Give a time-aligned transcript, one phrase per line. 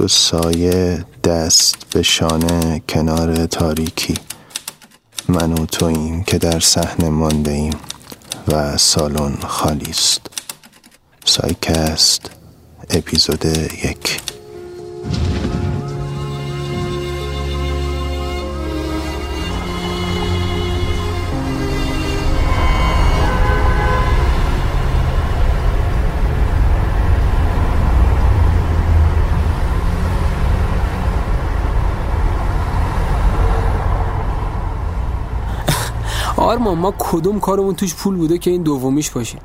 [0.00, 4.14] دو سایه دست به شانه کنار تاریکی.
[5.28, 7.76] من و توییم که در صحنه مانده ایم
[8.48, 10.20] و سالن خالی است.
[11.24, 12.30] سایکست
[12.90, 14.29] اپیزود یک.
[36.50, 39.38] آرمان ما کدوم کارمون توش پول بوده که این دومیش باشه؟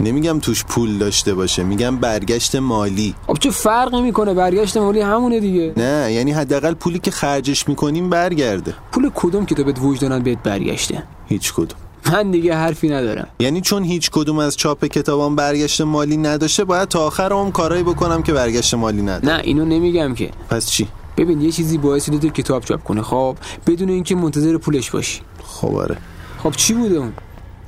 [0.00, 3.14] نمیگم توش پول داشته باشه میگم برگشت مالی.
[3.26, 5.72] خب چه فرقی می‌کنه؟ برگشت مالی همونه دیگه.
[5.76, 8.74] نه یعنی حداقل پولی که خرجش می‌کنیم برگرده.
[8.92, 11.78] پول کدوم کتابت وجدانت بهت برگشته؟ هیچ کدوم.
[12.12, 13.28] من دیگه حرفی ندارم.
[13.40, 17.82] یعنی چون هیچ کدوم از چاپ کتابام برگشت مالی نداشته باید تا آخر اون کارایی
[17.82, 19.36] بکنم که برگشت مالی نداره.
[19.36, 20.30] نه اینو نمیگم که.
[20.48, 23.02] پس چی؟ ببین یه چیزی باعث شده تو کتاب چاپ کنه.
[23.02, 25.20] خب بدون اینکه منتظر پولش باشی.
[25.44, 25.96] خب آره.
[26.42, 27.12] خب چی بوده اون؟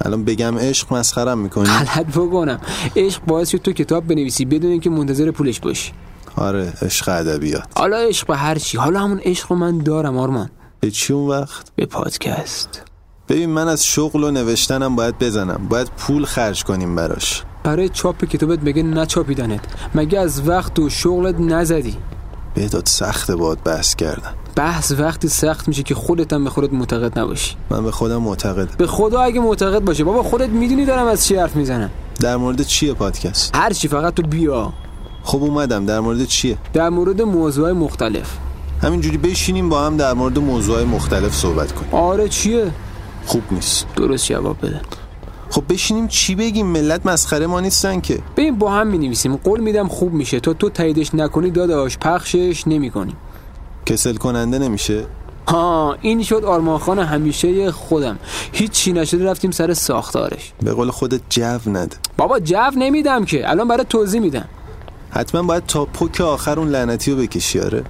[0.00, 2.60] الان بگم عشق مسخرم می‌کنی؟ غلط بکنم.
[2.96, 5.92] عشق باعث شد تو کتاب بنویسی بدون اینکه منتظر پولش باشی.
[6.36, 7.64] آره عشق ادبیات.
[7.76, 8.78] حالا عشق به هر چی.
[8.78, 10.50] حالا همون عشق رو من دارم آرمان.
[10.80, 12.82] به چی اون وقت؟ به پادکست.
[13.28, 15.66] ببین من از شغل و نوشتنم باید بزنم.
[15.68, 17.42] باید پول خرج کنیم براش.
[17.64, 19.60] برای چاپ کتابت مگه نچاپیدنت؟
[19.94, 21.96] مگه از وقت و شغلت نزدی؟
[22.54, 24.32] بهداد سخت باد بحث کردن.
[24.56, 27.56] بحث وقتی سخت میشه که خودت هم به خودت معتقد نباشی.
[27.70, 30.04] من به خودم معتقد به خدا اگه معتقد باشه.
[30.04, 31.90] بابا خودت می‌دونی دارم از چی حرف می‌زنم.
[32.20, 34.72] در مورد چیه پادکست؟ هر چی فقط تو بیا.
[35.22, 35.86] خب اومدم.
[35.86, 38.36] در مورد چیه؟ در مورد موضوعات مختلف.
[38.82, 41.94] همینجوری بشینیم با هم در مورد موضوعات مختلف صحبت کنیم.
[41.94, 42.70] آره چیه؟
[43.26, 43.86] خوب نیست.
[43.96, 44.80] درست جواب بده.
[45.52, 48.18] خب بشینیم چی بگیم؟ ملت مسخره ما نیستن که.
[48.36, 49.36] ببین با هم می‌نویسیم.
[49.36, 50.40] قول میدم خوب میشه.
[50.40, 53.16] تا تو تاییدش نکنی داداش پخشش نمی‌کنیم.
[53.86, 55.04] کسل کننده نمیشه؟
[55.48, 58.18] ها این شد آرمان خان همیشه خودم.
[58.52, 60.52] هیچی نشده رفتیم سر ساختارش.
[60.62, 61.96] به قول خودت جو نده.
[62.16, 63.50] بابا جو نمیدم که.
[63.50, 64.48] الان برای توضیح میدم.
[65.10, 67.84] حتما باید تا پک آخر اون لعنتی رو بکشی آره.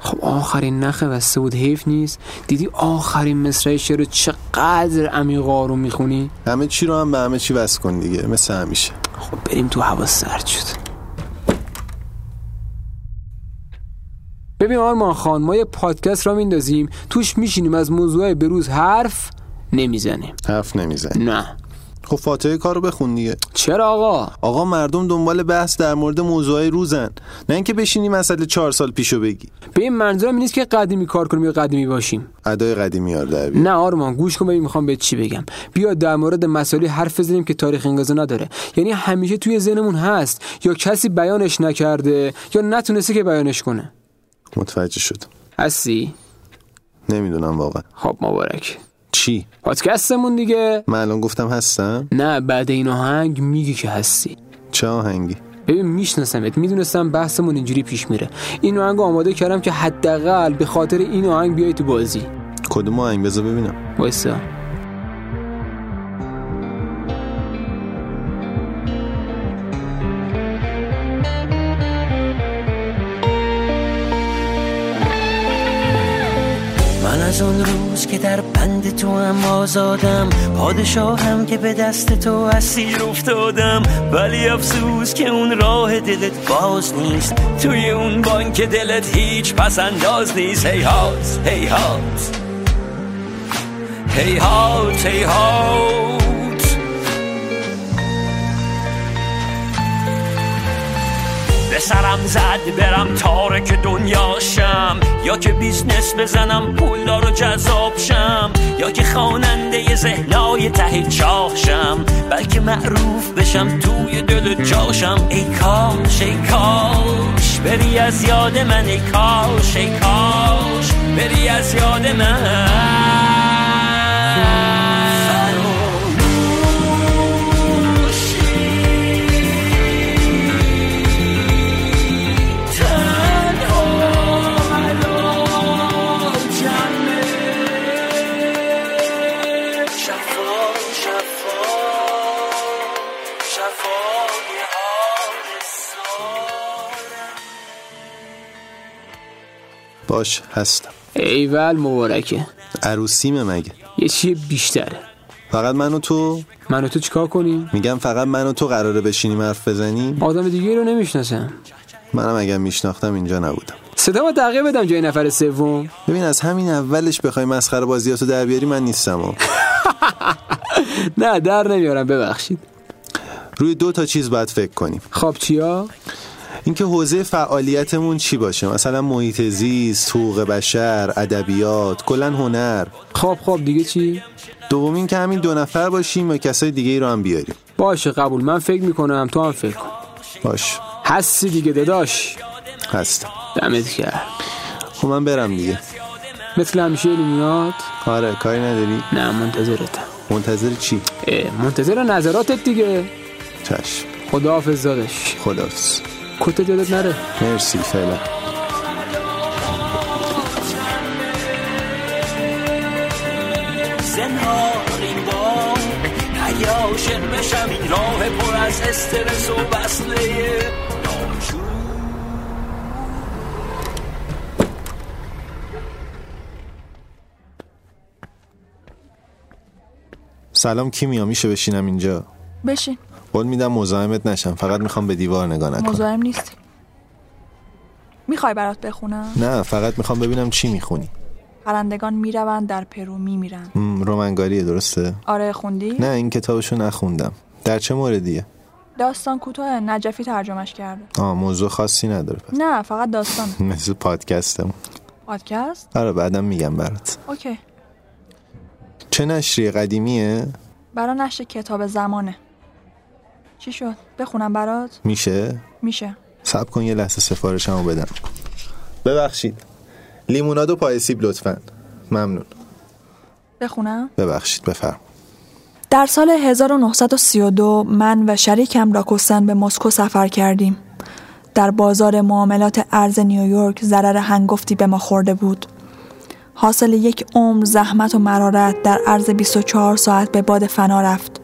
[0.00, 2.20] خب آخرین نخ بسته بود حیف نیست.
[2.46, 7.38] دیدی آخرین مصرع شعر رو چقدر عمیق آروم می‌خونی؟ همه چی رو هم به همه
[7.38, 8.92] چی وصل کن دیگه مثل همیشه.
[9.18, 10.88] خب بریم تو هوا سرد شد.
[14.60, 16.88] ببین آرمان خان ما یه پادکست را میندازیم.
[17.10, 19.30] توش میشینیم از موضوع بروز حرف
[19.72, 20.34] نمی‌زنیم.
[20.48, 21.56] حرف نمی‌زنی نه.
[22.08, 23.36] خب فاتحه کارو بخون دیگه.
[23.54, 27.10] چرا آقا؟ آقا مردم دنبال بحث در مورد موضوعای روزن.
[27.48, 29.48] نه اینکه بشینی مسئله چهار سال پیشو بگی.
[29.74, 32.26] به این منظورم نیست که قدیمی کار کنیم یا قدیمی باشیم.
[32.46, 33.50] ادای قدیمی یار.
[33.50, 35.44] نه آرمان گوش کن ببین می‌خوام به چی بگم.
[35.72, 38.48] بیا در مورد مسائلی حرف بزنیم که تاریخ انقضا نداره.
[38.76, 43.92] یعنی همیشه توی ذهنمون هست یا کسی بیانش نکرده یا نتونسته که بیانش کنه.
[44.56, 45.24] متوجه شد
[45.58, 46.14] هستی؟
[47.08, 47.82] نمی‌دونم واقعا.
[47.94, 48.78] خب مبارک.
[49.18, 50.84] چی؟ پادکستمون دیگه.
[50.86, 52.08] من الان گفتم هستم.
[52.12, 54.36] نه بعد این آهنگ میگی که هستی.
[54.72, 55.36] چه آهنگی؟
[55.68, 56.58] ببین میشناسمت.
[56.58, 58.30] می‌دونستم بحثمون اینجوری پیش میره.
[58.60, 62.22] این آهنگ آماده کردم که حداقل به خاطر این آهنگ بیای تو بازی.
[62.70, 63.74] کدوم آهنگ؟ بذار ببینم.
[63.98, 64.36] وایسا.
[77.38, 80.28] از اون روز که در بند تو هم آزادم.
[80.56, 83.82] پادشاهم که به دست تو اسیر افتادم.
[84.12, 87.34] ولی افسوس که اون راه دلت باز نیست.
[87.62, 90.66] توی اون بانک دلت هیچ پس انداز نیست.
[90.66, 92.36] هیهات هیهات
[94.08, 95.97] هیهات هیهات
[101.78, 105.00] به سرم زد برم تارک دنیا شم.
[105.24, 108.50] یا که business بزنم پولدار و جذاب شم.
[108.78, 115.26] یا که خواننده ذهنای ته چاهشم بلکه معروف بشم توی دل جاشم.
[115.28, 122.06] ای کاش ای کاش بری از یاد من ای کاش ای کاش بری از یاد
[122.06, 123.27] من.
[150.18, 150.90] باش هستم.
[151.16, 152.46] ایول مبارکه.
[152.82, 154.98] عروسیمه مگه؟ یه چیه بیشتره.
[155.50, 159.00] فقط من و تو؟ من و تو چیکار کنیم؟ میگم فقط من و تو قراره
[159.00, 161.52] بشینیم حرف بزنیم؟ آدم دیگه رو نمی‌شناسم.
[162.14, 163.74] منم اگر میشناختم اینجا نبودم.
[163.96, 165.90] صدا ما تغییر بدم جای نفر سوم.
[166.08, 169.34] ببین از همین اولش بخوای مسخره بازیاتو در بیاری من نیستم.
[171.18, 172.58] نه در نمیارم ببخشید.
[173.58, 175.00] روی دو تا چیز باید فکر کنیم.
[175.10, 175.88] خب چیا؟
[176.64, 182.86] اینکه حوزه فعالیتمون چی باشه؟ مثلا محیط زیست حقوق بشر ادبیات کلا هنر.
[183.14, 184.22] خب خب دیگه چی؟
[184.70, 187.54] دومین که همین دو نفر باشیم و کسای دیگه ای رو هم بیاریم.
[187.76, 188.44] باشه قبول.
[188.44, 189.88] من فکر می‌کنم تو هم فکر کن.
[190.42, 192.36] باش هستی دیگه داداش.
[192.90, 193.28] هستم.
[193.56, 194.22] دمت کرد
[194.92, 195.78] خب من برم دیگه.
[196.56, 197.74] مثل همیشه میاد؟
[198.06, 200.02] آره کاری نداری؟ نه منتظرتم.
[200.30, 201.00] منتظر چی؟
[201.62, 203.04] منتظر نظراتت دیگه.
[203.64, 204.06] چشم.
[204.32, 205.36] خداحافظ داداش.
[205.44, 206.00] خدافز
[206.40, 207.14] کت جادت نره.
[207.40, 208.18] مرسی فعلا.
[214.02, 215.78] زنهار این بار
[216.46, 220.54] عیاشق بشم این راه پر از استرس و وصله
[221.04, 221.68] ناجور
[230.52, 232.24] سلام کیمیا میشه بشینم اینجا؟
[232.66, 232.98] بشین.
[233.32, 234.54] قول میدم مزاحمت نشم.
[234.54, 235.90] فقط می‌خوام به دیوار نگاه نکنم.
[235.90, 236.52] مزاحم نیستی
[238.28, 241.08] می‌خوای برات بخونم؟ نه فقط می‌خوام ببینم چی می‌خونی.
[241.64, 243.70] پرندگان می‌روند در پرو میمیرند.
[244.04, 247.32] رومنگاریه درسته؟ آره خوندی؟ نه این کتابشو نخوندم.
[247.64, 248.46] در چه موردیه؟
[248.98, 251.02] داستان کوتاه نجفی ترجمهش کرده.
[251.18, 252.58] آه موضوع خاصی نداره پس.
[252.58, 253.48] نه فقط داستان.
[253.70, 254.70] مثل پادکستم
[255.26, 257.18] پادکست؟ آره بعدم میگم برات.
[257.28, 257.58] اوکی.
[259.10, 260.46] چه نشریه قدیمیه؟
[260.94, 262.36] برا نشر کتاب زمانه.
[263.58, 266.16] چی شد؟ بخونم برات؟ میشه؟ میشه.
[266.42, 268.06] سب کن یه لحظه سفارشمو بدم.
[269.04, 269.54] ببخشید.
[270.28, 271.56] لیموناد و پای سیب لطفا.
[272.10, 272.44] ممنون.
[273.60, 275.00] بخونم؟ ببخشید بفرم.
[275.90, 280.76] در سال 1932 من و شریکم راکوسن به مسکو سفر کردیم.
[281.54, 285.66] در بازار معاملات ارز نیویورک ضرر هنگفتی به ما خورده بود.
[286.54, 291.40] حاصل یک عمر زحمت و مرارت در عرض 24 ساعت به باد فنا رفت.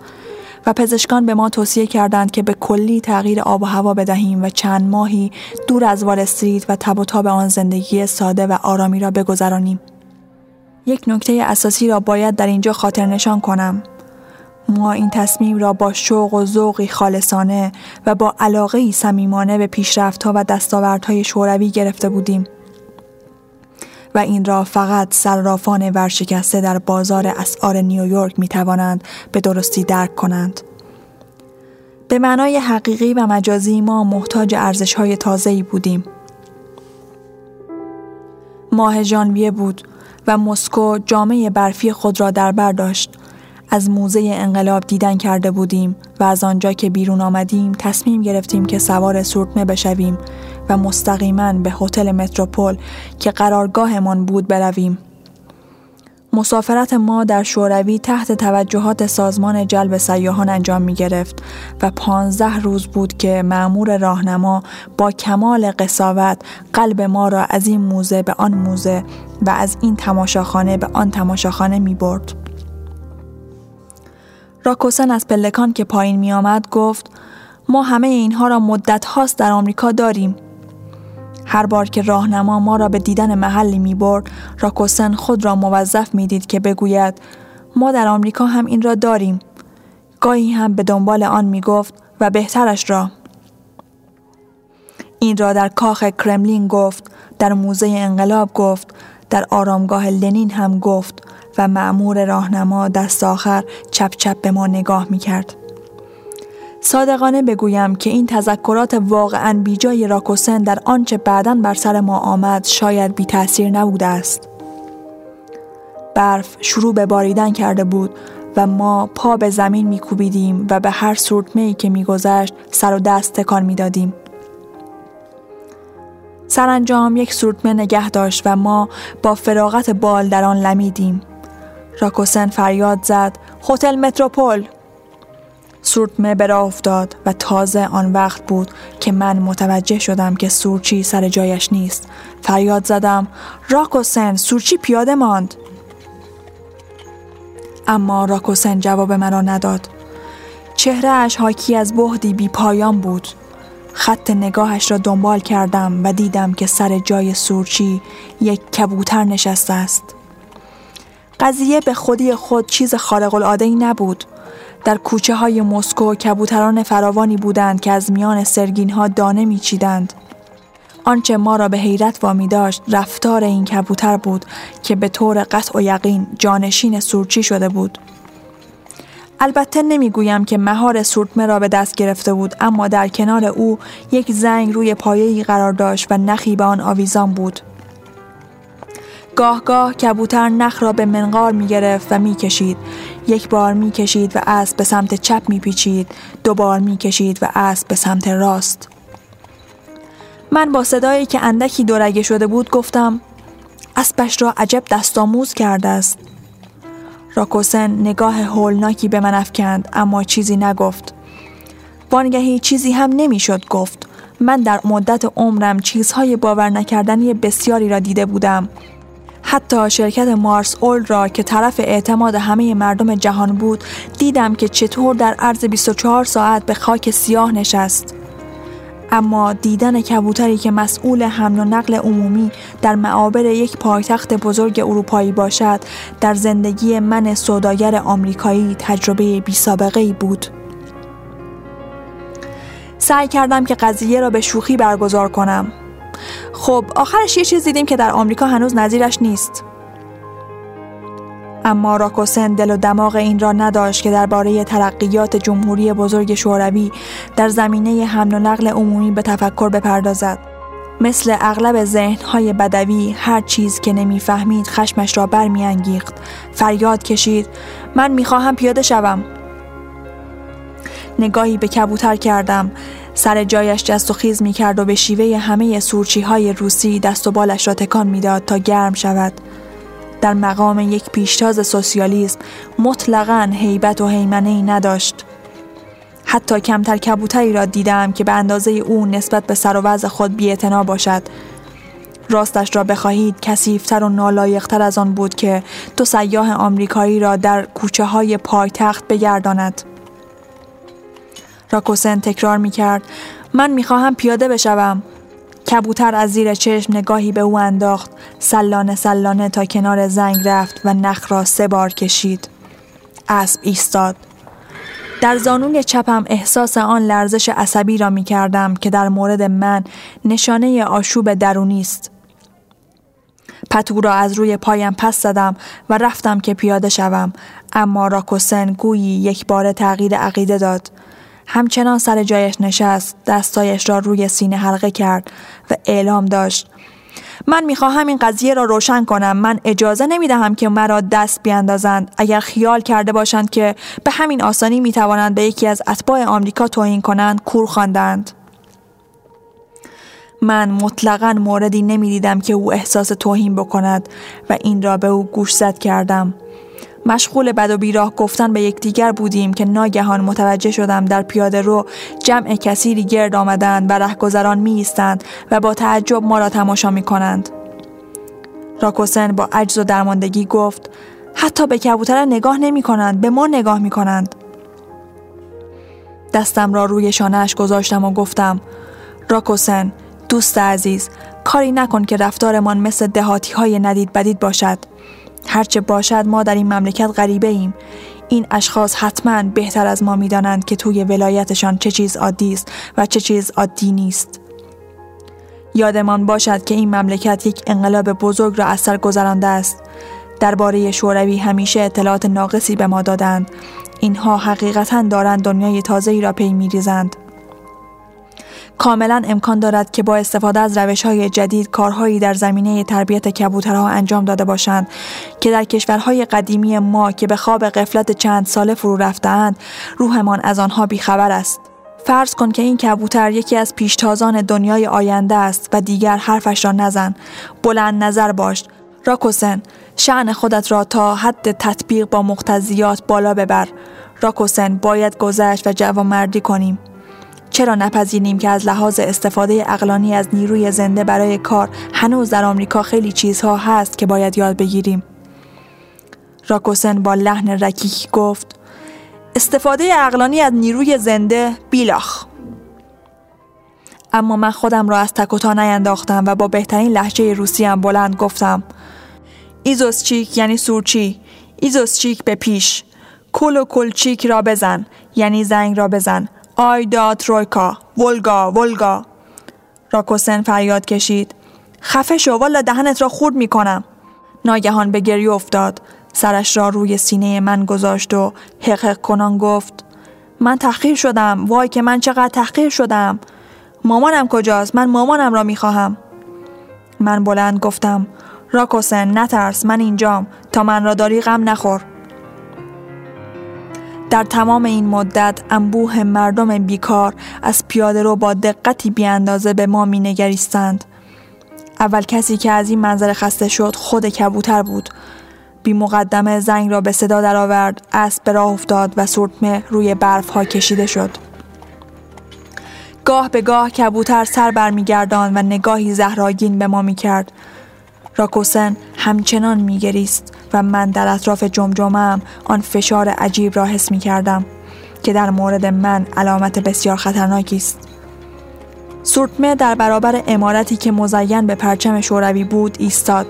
[0.67, 4.49] و پزشکان به ما توصیه کردند که به کلی تغییر آب و هوا بدهیم و
[4.49, 5.33] چند ماهی
[5.69, 9.81] دور از وال استریت و تب و تاب آن زندگی ساده و آرامی را بگذرانیم.
[10.87, 13.83] یک نکته اساسی را باید در اینجا خاطر نشان کنم.
[14.69, 17.73] ما این تصمیم را با شوق و ذوقی خالصانه
[18.07, 22.45] و با علاقه صمیمانه به پیشرفت‌ها و دستاوردهای شوروی گرفته بودیم
[24.15, 30.15] و این را فقط صرافان ورشکسته در بازار اسعار نیویورک می توانند به درستی درک
[30.15, 30.61] کنند.
[32.09, 36.05] به معنای حقیقی و مجازی ما محتاج ارزش‌های تازه‌ای بودیم.
[38.73, 39.89] ماه ژانویه بود
[40.27, 43.19] و مسکو جامعه برفی خود را در بر داشت.
[43.75, 48.79] از موزه انقلاب دیدن کرده بودیم و از آنجا که بیرون آمدیم تصمیم گرفتیم که
[48.79, 50.19] سوار سورتمه بشویم
[50.69, 52.77] و مستقیما به هتل متروپول
[53.19, 54.99] که قرارگاهمان بود برویم.
[56.33, 61.43] مسافرت ما در شوروی تحت توجهات سازمان جلب سیاحان انجام می گرفت
[61.83, 64.63] و پانزده روز بود که معمور راهنما
[64.99, 66.43] با کمال قصاوت
[66.73, 69.05] قلب ما را از این موزه به آن موزه
[69.43, 72.44] و از این تماشاخانه به آن تماشاخانه می برد.
[74.65, 77.11] راکوسن از پلکان که پایین می آمد گفت
[77.69, 80.37] ما همه اینها را مدت هاست در آمریکا داریم.
[81.47, 84.31] هر بار که راهنما ما را به دیدن محلی می برد،
[84.61, 87.21] راکوسن خود را موظف می دید که بگوید
[87.77, 89.39] ما در آمریکا هم این را داریم.
[90.21, 93.11] گاهی هم به دنبال آن می گفت و بهترش را.
[95.19, 98.95] این را در کاخ کرملین گفت، در موزه انقلاب گفت،
[99.31, 101.23] در آرامگاه لنین هم گفت
[101.59, 105.55] و معمور راهنما دست آخر چپ چپ به ما نگاه می کرد.
[106.81, 112.65] صادقانه بگویم که این تذکرات واقعا بیجای راکوسن در آنچه بعدا بر سر ما آمد
[112.65, 114.49] شاید بی تاثیر نبوده است.
[116.15, 118.11] برف شروع به باریدن کرده بود
[118.57, 122.95] و ما پا به زمین می کوبیدیم و به هر سورتمه که می گذشت سر
[122.95, 124.15] و دست تکان می دادیم.
[126.47, 128.89] سرانجام یک سورتمه نگه داشت و ما
[129.23, 131.21] با فراغت بال در آن لمیدیم.
[132.01, 134.69] راکوسن فریاد زد هتل متروپول.
[135.83, 138.71] سورتمه به راه افتاد و تازه آن وقت بود
[139.01, 142.09] که من متوجه شدم که سورچی سر جایش نیست.
[142.43, 143.29] فریاد زدم
[143.69, 145.55] راکوسن سورچی پیاده ماند.
[147.89, 149.89] اما راکوسن جواب مرا نداد.
[150.77, 153.29] چهرهش حاکی از بهدی بی پایان بود.
[153.93, 158.03] خط نگاهش را دنبال کردم و دیدم که سر جای سورچی
[158.41, 160.03] یک کبوتر نشسته است.
[161.41, 164.25] قضیه به خودی خود چیز خارق العاده ای نبود.
[164.85, 170.13] در کوچه های مسکو کبوتران فراوانی بودند که از میان سرگین ها دانه میچیدند.
[171.05, 174.45] آنچه ما را به حیرت وامی داشت رفتار این کبوتر بود
[174.83, 177.99] که به طور قطع و یقین جانشین سورچی شده بود.
[179.41, 183.79] البته نمی‌گویم که مهار سورتمه را به دست گرفته بود اما در کنار او
[184.13, 187.61] یک زنگ روی پایه‌ای قرار داشت و نخی به آن آویزان بود.
[189.37, 192.77] گاه گاه کبوتر نخ را به منقار می گرفت و می کشید.
[193.27, 196.07] یک بار می کشید و اسب به سمت چپ می پیچید.
[196.45, 198.89] دو بار می کشید و اسب به سمت راست.
[200.51, 203.21] من با صدایی که اندکی دورگه شده بود گفتم
[203.97, 206.19] اسبش را عجب دستآموز کرده است.
[207.35, 211.15] راکوسن نگاه هولناکی به من افکند اما چیزی نگفت.
[212.11, 214.09] وانگهی چیزی هم نمی‌شد گفت.
[214.41, 218.69] من در مدت عمرم چیزهای باور نکردنی بسیاری را دیده بودم.
[219.45, 223.85] حتی شرکت مارس اول را که طرف اعتماد همه مردم جهان بود
[224.19, 228.15] دیدم که چطور در عرض 24 ساعت به خاک سیاه نشست.
[229.13, 232.51] اما دیدن کبوتری که مسئول حمل و نقل عمومی
[232.83, 235.81] در معابر یک پایتخت بزرگ اروپایی باشد
[236.21, 240.47] در زندگی من سوداگر آمریکایی تجربه بی سابقه بود.
[242.99, 245.73] سعی کردم که قضیه را به شوخی برگزار کنم.
[246.53, 249.65] خب آخرش یه چیز دیدیم که در آمریکا هنوز نظیرش نیست.
[251.65, 256.93] اما راکوسن دل و دماغ این را نداشت که درباره ترقیات جمهوری بزرگ شوروی
[257.37, 260.39] در زمینه حمل و نقل عمومی به تفکر بپردازد.
[261.01, 266.15] مثل اغلب ذهنهای بدوی هر چیز که نمی‌فهمید خشمش را برمیانگیخت
[266.53, 267.49] فریاد کشید
[267.95, 269.25] من می‌خواهم پیاده شوم
[271.19, 272.71] نگاهی به کبوتر کردم
[273.15, 277.27] سر جایش جست و خیز می کرد و به شیوه همه سورچی های روسی دست
[277.27, 279.33] و بالش را تکان می‌داد تا گرم شود.
[280.21, 282.39] در مقام یک پیشتاز سوسیالیسم
[282.79, 285.25] مطلقا هیبت و حیمنه ای نداشت.
[286.25, 290.37] حتی کمتر کبوتری را دیدم که به اندازه او نسبت به سر و وضع خود
[290.37, 291.23] بی‌اعتنا باشد.
[292.29, 295.63] راستش را بخواهید کسیفتر و نالایقتر از آن بود که
[295.97, 299.83] دو سیاه آمریکایی را در کوچه های پایتخت بگرداند.
[301.75, 303.03] راکوسن تکرار می کرد
[303.55, 305.03] من می خواهم پیاده بشوم.
[305.71, 308.11] کبوتر از زیر چشم نگاهی به او انداخت.
[308.39, 312.49] سلانه سلانه تا کنار زنگ رفت و نخ را سه بار کشید.
[313.29, 314.17] اسب ایستاد.
[315.21, 319.85] در زانوی چپم احساس آن لرزش عصبی را می کردم که در مورد من
[320.25, 322.11] نشانه آشوب درونی است.
[323.71, 325.57] پتو را از روی پایم پس زدم
[325.91, 327.33] و رفتم که پیاده شوم.
[327.73, 330.91] اما راکوسن گویی یک بار تغییر عقیده داد.
[331.47, 335.31] همچنان سر جایش نشست دستایش را روی سینه حلقه کرد
[335.71, 336.71] و اعلام داشت.
[337.47, 339.37] من می‌خواهم این قضیه را روشن کنم.
[339.37, 342.11] من اجازه نمی‌دهم که مرا دست بیاندازند.
[342.19, 343.75] اگر خیال کرده باشند که
[344.05, 348.31] به همین آسانی می‌توانند به یکی از اتباع آمریکا توهین کنند کور خواندند.
[350.43, 354.09] من مطلقا موردی نمی‌دیدم که او احساس توهین بکند
[354.51, 356.35] و این را به او گوش زد کردم.
[357.07, 361.87] مشغول بد و بیراه گفتن به یکدیگر بودیم که ناگهان متوجه شدم در پیاده رو
[362.25, 367.03] جمع کثیری گرد آمدند و رهگذران می ایستند و با تعجب ما را تماشا می
[367.03, 367.49] کنند.
[368.81, 370.91] راکوسن با عجز و درماندگی گفت
[371.35, 374.35] حتی به کبوتر نگاه نمی کنند به ما نگاه می کنند.
[376.33, 378.61] دستم را روی شانهش گذاشتم و گفتم
[379.29, 379.93] راکوسن
[380.29, 381.11] دوست عزیز
[381.45, 384.79] کاری نکن که رفتارمان مثل دهاتی های ندید بدید باشد
[385.47, 387.75] هرچه باشد ما در این مملکت غریبه ایم
[388.29, 393.07] این اشخاص حتما بهتر از ما می‌دانند که توی ولایتشان چه چیز عادی است و
[393.07, 394.41] چه چیز عادی نیست.
[395.75, 399.83] یادمان باشد که این مملکت یک انقلاب بزرگ را از سر گذرانده است.
[400.41, 403.51] درباره شوروی همیشه اطلاعات ناقصی به ما دادند.
[404.01, 407.17] اینها حقیقتا دارند دنیای تازه‌ای را پی میریزند.
[408.79, 413.89] کاملا امکان دارد که با استفاده از روش های جدید کارهایی در زمینه تربیت کبوترها
[413.89, 414.89] انجام داده باشند
[415.41, 419.57] که در کشورهای قدیمی ما که به خواب قفلت چند ساله فرو رفتهاند
[419.97, 421.61] روحمان از آنها بیخبر است.
[422.07, 426.73] فرض کن که این کبوتر یکی از پیشتازان دنیای آینده است و دیگر حرفش را
[426.73, 427.15] نزن.
[427.63, 428.65] بلند نظر باش.
[429.05, 429.63] راکوسن
[429.97, 433.69] شعن خودت را تا حد تطبیق با مقتضیات بالا ببر.
[434.21, 436.79] راکوسن باید گذشت و جوامردی کنیم.
[437.55, 442.83] چرا نپذیریم که از لحاظ استفاده اقلانی از نیروی زنده برای کار هنوز در آمریکا
[442.83, 445.03] خیلی چیزها هست که باید یاد بگیریم؟
[446.49, 448.59] راکوسن با لحن رکیک گفت
[449.37, 452.25] استفاده اقلانی از نیروی زنده بیلاخ.
[454.13, 458.17] اما من خودم را از تک و نینداختم و با بهترین لحجه روسی هم بلند
[458.17, 458.63] گفتم
[459.63, 461.21] ایزوسچیک یعنی سورچی.
[461.57, 462.85] ایزوسچیک به پیش.
[463.33, 466.29] کل و کلچیک را بزن یعنی زنگ را بزن.
[466.57, 467.79] آیدا ترویکا.
[467.99, 469.05] ولگا ولگا.
[469.91, 471.35] راکوسن فریاد کشید.
[471.83, 473.85] خفه شو والا دهنت را خورد می کنم
[474.45, 475.83] ناگهان به گریه افتاد.
[476.13, 479.85] سرش را روی سینه من گذاشت و حقق کنان گفت
[480.41, 483.19] من تحقیر شدم وای که من چقدر تحقیر شدم.
[483.85, 485.97] مامانم کجاست؟ من مامانم را می‌خواهم.
[487.01, 488.07] من بلند گفتم
[488.53, 490.27] راکوسن نترس من اینجام.
[490.53, 491.94] تا من را داری غم نخور.
[494.15, 499.85] در تمام این مدت انبوه مردم بیکار از پیاده رو با دقتی بیاندازه به ما
[499.85, 500.85] می نگریستند.
[501.81, 504.89] اول کسی که از این منظر خسته شد خود کبوتر بود.
[505.63, 510.29] بی مقدمه زنگ را به صدا درآورد، اسب به راه افتاد و سرتمه روی برف
[510.29, 511.11] ها کشیده شد.
[513.05, 517.33] گاه به گاه کبوتر سر برمیگردان و نگاهی زهراگین به ما می کرد.
[518.17, 524.45] راکوسن همچنان میگریست و من در اطراف جمجمم آن فشار عجیب را حس می کردم
[525.03, 527.79] که در مورد من علامت بسیار خطرناکی است.
[529.03, 533.27] سورتمه در برابر امارتی که مزین به پرچم شوروی بود ایستاد.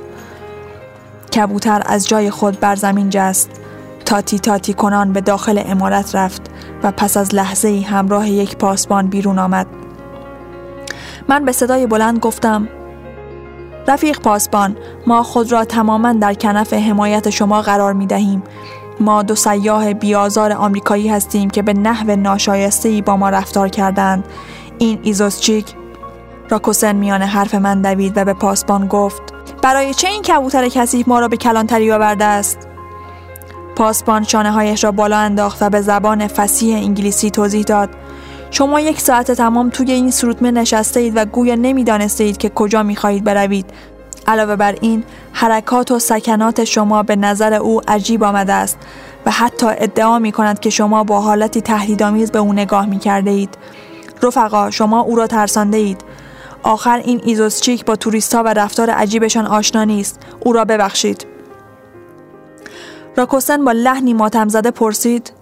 [1.35, 3.51] کبوتر از جای خود بر زمین جست.
[4.05, 6.43] تاتی تاتی کنان به داخل امارت رفت
[6.83, 9.67] و پس از لحظه ای همراه یک پاسبان بیرون آمد.
[11.29, 12.69] من به صدای بلند گفتم
[13.89, 14.77] رفیق پاسبان
[15.07, 18.43] ما خود را تماما در کنف حمایت شما قرار می دهیم.
[19.01, 24.25] ما دو سیاه بیازار آمریکایی هستیم که به نحو ناشایسته ای با ما رفتار کردند.
[24.79, 25.75] این ایزوسچیک
[26.51, 29.23] راکوسن میان حرف من دوید و به پاسبان گفت
[29.63, 32.59] برای چه این کبوتر کثیف ما را به کلانتری آورده است
[33.77, 37.91] پاسبان شانه هایش را بالا انداخت و به زبان فسیح انگلیسی توضیح داد
[38.55, 42.83] شما یک ساعت تمام توی این سروتمه نشسته اید و گویا نمی‌دانسته اید که کجا
[42.83, 43.67] می‌خواهید بروید
[44.27, 48.79] علاوه بر این حرکات و سکنات شما به نظر او عجیب آمده است
[49.27, 53.31] و حتی ادعا می کند که شما با حالتی تهدیدآمیز به او نگاه می کرده
[53.31, 53.59] اید.
[54.23, 56.05] رفقا شما او را ترسانده اید.
[56.63, 60.21] آخر این ایزوسچیک با توریست ها و رفتار عجیبشان آشنا نیست.
[60.41, 61.27] او را ببخشید.
[63.17, 65.33] راکوسن با لحنی ماتم زده پرسید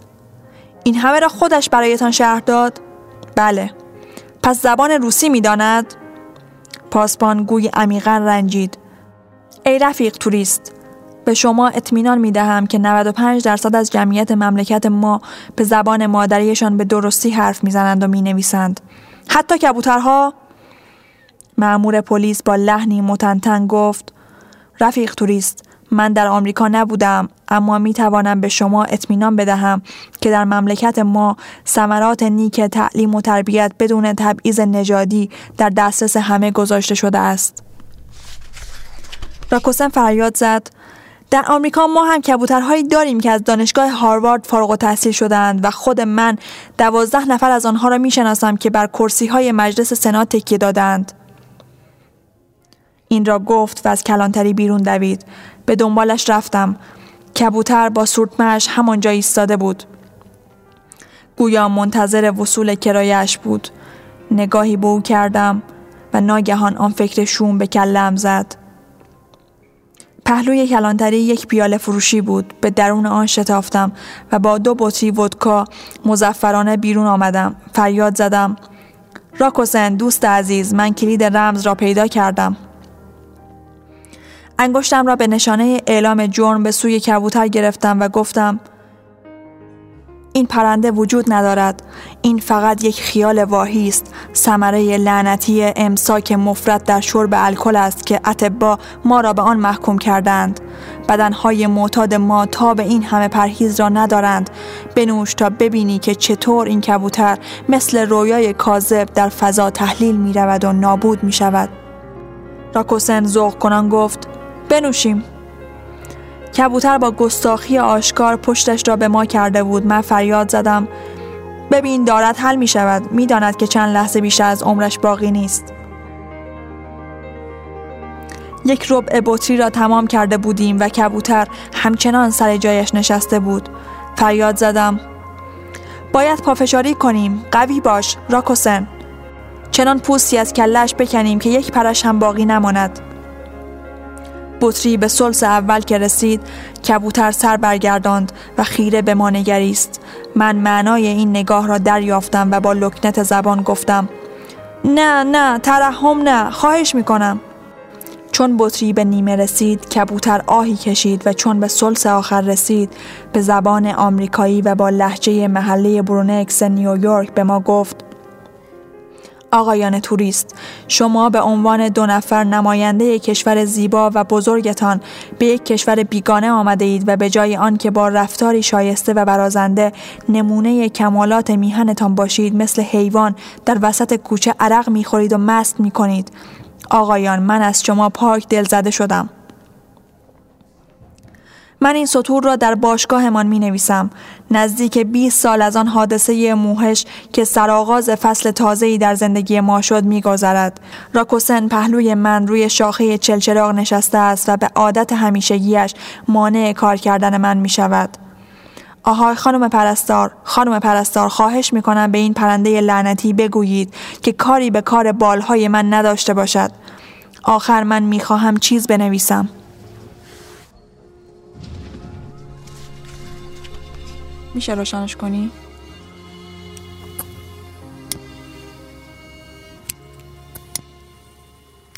[0.84, 2.80] این همه را خودش برایتان شهر داد؟
[3.36, 3.70] بله
[4.42, 5.94] پس زبان روسی می‌داند
[6.90, 8.78] پاسبان گوی عمیقا رنجید
[9.66, 10.72] ای رفیق توریست
[11.24, 15.20] به شما اطمینان می دهم که 95 درصد از جمعیت مملکت ما
[15.56, 18.80] به زبان مادریشان به درستی حرف می‌زنند و می نویسند.
[19.28, 20.34] حتی کبوترها؟
[21.58, 24.12] معمور پلیس با لحنی متنتن گفت
[24.80, 29.82] رفیق توریست من در آمریکا نبودم اما می توانم به شما اطمینان بدهم
[30.20, 36.50] که در مملکت ما ثمرات نیک تعلیم و تربیت بدون تبعیض نژادی در دسترس همه
[36.50, 37.62] گذاشته شده است.
[39.50, 40.70] راکوسن فریاد زد
[41.30, 45.70] در آمریکا ما هم کبوترهایی داریم که از دانشگاه هاروارد فارغ و تحصیل شدند و
[45.70, 46.38] خود من
[46.78, 51.12] دوازده نفر از آنها را می‌شناسم که بر کرسی های مجلس سنا تکیه دادند.
[53.08, 55.24] این را گفت و از کلانتری بیرون دوید
[55.66, 56.76] به دنبالش رفتم.
[57.40, 59.82] کبوتر با سورتمش همانجا ایستاده بود.
[61.36, 63.68] گویا منتظر وصول کرایش بود.
[64.30, 65.62] نگاهی به او کردم
[66.14, 68.54] و ناگهان آن فکر شوم به کلم زد.
[70.24, 72.54] پهلوی کلانتری یک پیاله فروشی بود.
[72.60, 73.92] به درون آن شتافتم
[74.32, 75.64] و با دو بطری ودکا
[76.04, 77.56] مزفرانه بیرون آمدم.
[77.72, 78.56] فریاد زدم.
[79.38, 82.56] راکوسن دوست عزیز من کلید رمز را پیدا کردم.
[84.62, 88.60] انگشتم را به نشانه اعلام جرم به سوی کبوتر گرفتم و گفتم
[90.32, 91.82] این پرنده وجود ندارد.
[92.22, 94.14] این فقط یک خیال واهی است.
[94.34, 99.98] ثمره لعنتی امساک مفرد در شرب الکل است که اتبا ما را به آن محکوم
[99.98, 100.60] کردند.
[101.08, 104.50] بدنهای معتاد ما تا به این همه پرهیز را ندارند.
[104.96, 110.64] بنوش تا ببینی که چطور این کبوتر مثل رویای کاذب در فضا تحلیل می رود
[110.64, 111.68] و نابود می شود
[112.74, 114.28] راکوسن ذوق کنان گفت
[114.72, 115.24] بنوشیم.
[116.56, 119.86] کبوتر با گستاخی آشکار پشتش را به ما کرده بود.
[119.86, 120.88] من فریاد زدم
[121.70, 123.12] ببین دارد حل می شود.
[123.12, 125.72] می داند که چند لحظه بیشتر از عمرش باقی نیست.
[128.64, 133.68] یک ربع بطری را تمام کرده بودیم و کبوتر همچنان سر جایش نشسته بود.
[134.16, 135.00] فریاد زدم
[136.12, 137.44] باید پافشاری کنیم.
[137.50, 138.88] قوی باش راکوسن.
[139.70, 143.11] چنان پوستی از کلش بکنیم که یک پرش هم باقی نماند.
[144.62, 146.40] بطری به سلس اول که رسید
[146.88, 150.00] کبوتر سر برگرداند و خیره به ما نگریست.
[150.36, 154.08] من معنای این نگاه را دریافتم و با لکنت زبان گفتم
[154.84, 157.40] نه نه ترحم نه خواهش می‌کنم.
[158.32, 162.92] چون بطری به نیمه رسید کبوتر آهی کشید و چون به سلس آخر رسید
[163.32, 168.11] به زبان آمریکایی و با لحجه محله برونکس نیویورک به ما گفت
[169.52, 170.54] آقایان توریست.
[170.88, 175.00] شما به عنوان دو نفر نماینده کشور زیبا و بزرگتان
[175.38, 179.24] به یک کشور بیگانه آمده اید و به جای آن که با رفتاری شایسته و
[179.24, 179.92] برازنده
[180.28, 183.34] نمونه کمالات میهنتان باشید مثل حیوان
[183.64, 186.32] در وسط کوچه عرق می‌خورید و مست می‌کنید.
[186.90, 189.28] آقایان من از شما پاک دل زده شدم.
[191.82, 194.10] من این سطور را در باشگاهمان می نویسم.
[194.50, 200.04] نزدیک 20 سال از آن حادثه موهش که سرآغاز فصل تازه‌ای در زندگی ما شد
[200.04, 200.80] می گذرد.
[201.14, 205.94] راکوسن پهلوی من روی شاخه چلچراغ نشسته است و به عادت همیشگیش
[206.28, 208.10] مانع کار کردن من می شود.
[209.02, 214.80] آهای خانم پرستار خانم پرستار خواهش می‌کنم به این پرنده لعنتی بگویید که کاری به
[214.80, 216.70] کار بالهای من نداشته باشد
[217.42, 219.48] آخر من می‌خواهم چیز بنویسم
[224.54, 225.50] میشه روشنش کنی؟